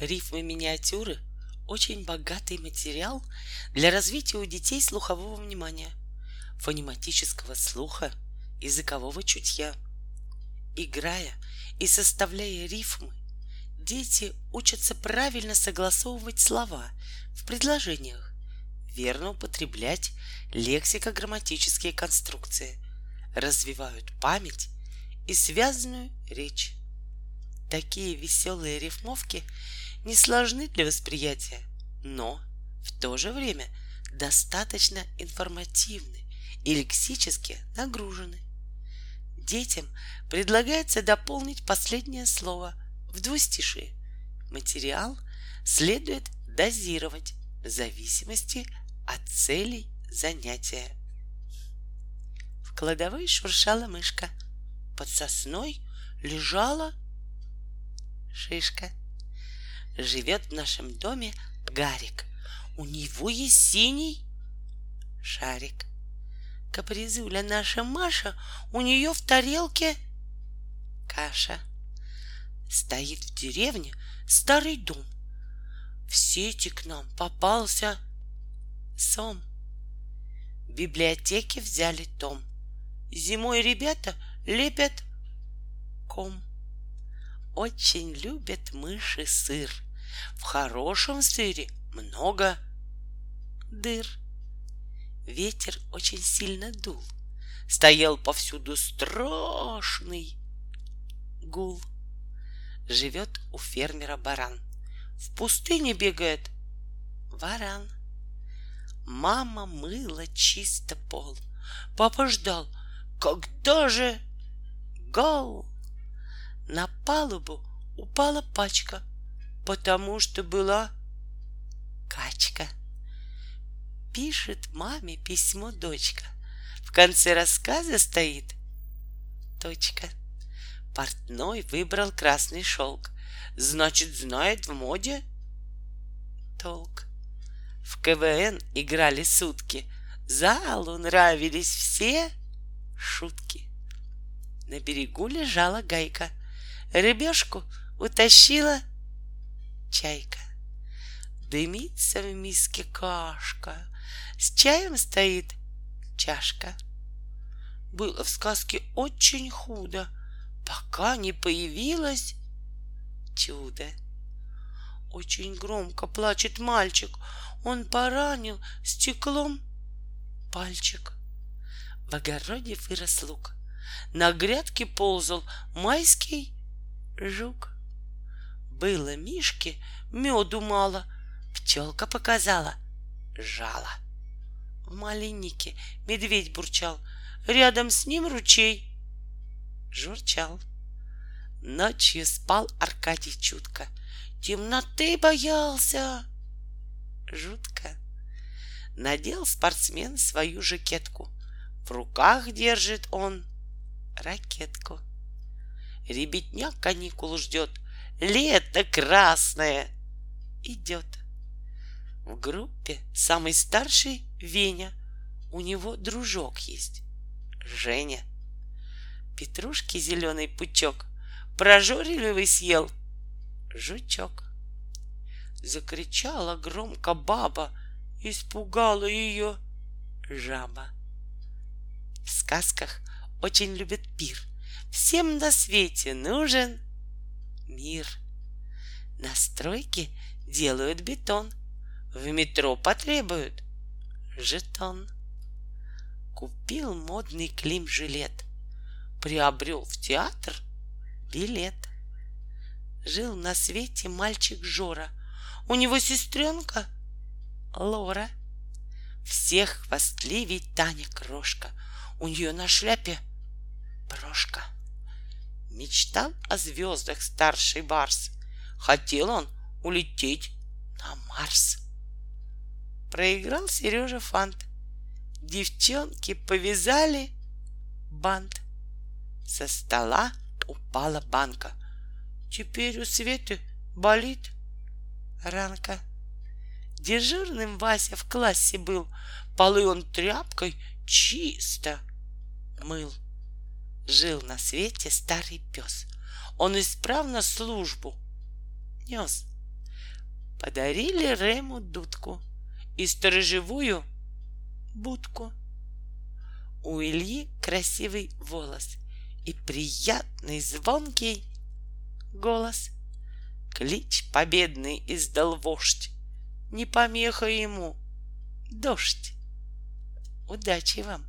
[0.00, 1.18] Рифмы миниатюры—
[1.66, 3.20] очень богатый материал
[3.72, 5.90] для развития у детей слухового внимания,
[6.60, 8.12] фонематического слуха,
[8.60, 9.74] языкового чутья.
[10.76, 11.34] Играя
[11.80, 13.12] и составляя рифмы,
[13.76, 16.90] дети учатся правильно согласовывать слова
[17.34, 18.32] в предложениях,
[18.94, 20.12] верно употреблять
[20.52, 22.78] лексико-грамматические конструкции,
[23.34, 24.68] развивают память
[25.26, 26.74] и связанную речь.
[27.68, 29.42] Такие веселые рифмовки
[30.04, 31.60] не сложны для восприятия,
[32.02, 32.40] но
[32.82, 33.66] в то же время
[34.12, 36.24] достаточно информативны
[36.64, 38.40] и лексически нагружены.
[39.36, 39.88] Детям
[40.28, 42.74] предлагается дополнить последнее слово
[43.12, 43.94] в двустишие.
[44.50, 45.18] Материал
[45.64, 47.34] следует дозировать
[47.64, 48.66] в зависимости
[49.06, 50.94] от целей занятия.
[52.62, 54.28] В кладовой шуршала мышка.
[54.96, 55.80] Под сосной
[56.22, 56.92] лежала
[58.34, 58.90] шишка.
[59.98, 61.34] Живет в нашем доме
[61.64, 62.24] Гарик.
[62.76, 64.24] У него есть синий
[65.24, 65.86] шарик.
[66.72, 68.38] Капризуля наша Маша,
[68.72, 69.96] у нее в тарелке
[71.08, 71.58] каша.
[72.70, 73.92] Стоит в деревне
[74.28, 75.04] старый дом.
[76.08, 77.98] В сети к нам попался
[78.96, 79.42] сом.
[80.68, 82.40] В библиотеке взяли том.
[83.10, 84.14] Зимой ребята
[84.46, 84.92] лепят
[86.06, 86.40] ком.
[87.56, 89.87] Очень любят мыши сыр.
[90.36, 92.58] В хорошем сыре много
[93.70, 94.06] дыр.
[95.26, 97.04] Ветер очень сильно дул.
[97.68, 100.38] Стоял повсюду страшный
[101.42, 101.82] гул.
[102.88, 104.58] Живет у фермера баран.
[105.16, 106.50] В пустыне бегает
[107.30, 107.88] варан.
[109.06, 111.36] Мама мыла чисто пол.
[111.96, 112.68] Папа ждал,
[113.20, 114.18] когда же
[115.10, 115.66] гол?
[116.68, 117.64] На палубу
[117.96, 119.02] упала пачка,
[119.68, 120.90] потому что была
[122.08, 122.66] качка.
[124.14, 126.24] Пишет маме письмо дочка.
[126.84, 128.54] В конце рассказа стоит
[129.60, 130.08] точка.
[130.94, 133.10] Портной выбрал красный шелк.
[133.58, 135.22] Значит, знает в моде
[136.58, 137.04] толк.
[137.84, 139.86] В КВН играли сутки.
[140.26, 142.30] Залу нравились все
[142.96, 143.68] шутки.
[144.66, 146.30] На берегу лежала гайка—
[146.94, 147.64] Рыбешку
[147.98, 148.80] утащила
[149.90, 150.38] чайка.
[151.48, 153.86] Дымится в миске кашка,
[154.38, 155.54] С чаем стоит
[156.16, 156.76] чашка.
[157.92, 160.08] Было в сказке очень худо,
[160.66, 162.34] Пока не появилось
[163.34, 163.86] чудо.
[165.10, 167.16] Очень громко плачет мальчик,
[167.64, 169.60] Он поранил стеклом
[170.52, 171.14] пальчик.
[172.10, 173.54] В огороде вырос лук,
[174.12, 175.44] На грядке ползал
[175.74, 176.54] майский
[177.16, 177.77] жук.
[178.78, 179.76] Было Мишке
[180.12, 181.04] меду мало,
[181.52, 182.76] пчелка показала
[183.36, 183.90] жало.
[184.86, 187.00] В малиннике медведь бурчал,
[187.48, 188.88] рядом с ним ручей
[189.90, 190.60] журчал.
[191.60, 193.88] Ночью спал Аркадий чутко,
[194.40, 196.24] темноты боялся
[197.26, 197.96] жутко.
[198.96, 201.28] Надел спортсмен свою жакетку,
[201.84, 203.44] в руках держит он
[204.16, 205.00] ракетку.
[206.06, 207.70] Ребятня каникул ждет.
[208.20, 209.88] Лето красное
[210.62, 211.06] идет.
[212.24, 214.92] В группе самый старший Веня.
[215.50, 217.02] У него дружок есть.
[217.64, 218.22] Женя.
[219.36, 221.06] Петрушки зеленый пучок.
[221.56, 222.90] Прожорливый съел.
[223.74, 224.44] Жучок.
[225.62, 227.72] Закричала громко баба.
[228.22, 229.56] Испугала ее
[230.28, 230.88] жаба.
[232.24, 233.00] В сказках
[233.40, 234.38] очень любят пир—
[234.90, 236.80] Всем на свете нужен
[237.68, 238.06] мир.
[239.18, 240.10] На стройке
[240.46, 241.52] делают бетон,
[242.14, 243.62] В метро потребуют
[244.38, 245.08] жетон.
[246.34, 248.44] Купил модный Клим-жилет,
[249.20, 250.54] Приобрел в театр
[251.32, 251.74] билет.
[253.04, 255.10] Жил на свете мальчик Жора,
[255.68, 256.86] У него сестренка
[257.74, 258.28] Лора.
[259.24, 261.70] Всех хвастливей Таня Крошка,
[262.20, 263.18] У нее на шляпе
[264.08, 264.62] брошка.
[265.78, 268.32] Мечтал о звездах старший Барс.
[268.80, 269.48] Хотел он
[269.84, 270.50] улететь
[270.98, 271.78] на Марс.
[273.12, 274.66] Проиграл Сережа фант.
[275.40, 277.30] Девчонки повязали
[278.10, 278.60] бант.
[279.46, 280.32] Со стола
[280.66, 281.72] упала банка.
[282.50, 283.60] Теперь у Светы
[283.94, 284.50] болит
[285.44, 286.00] ранка.
[286.94, 289.06] Дежурным Вася в классе был.
[289.56, 290.74] Полы он тряпкой
[291.06, 292.00] чисто
[292.82, 293.14] мыл.
[294.08, 296.06] Жил на свете старый пес.
[296.56, 298.16] Он исправно службу
[299.06, 299.44] нес.
[300.58, 302.40] подарили Рему дудку
[302.96, 304.02] и сторожевую
[304.94, 305.52] будку.
[306.82, 308.96] У Ильи красивый волос
[309.44, 311.44] и приятный звонкий
[312.32, 312.90] голос.
[313.72, 316.12] Клич победный издал вождь,
[316.72, 317.94] не помеха ему
[318.70, 319.34] дождь.
[320.48, 321.27] Удачи вам!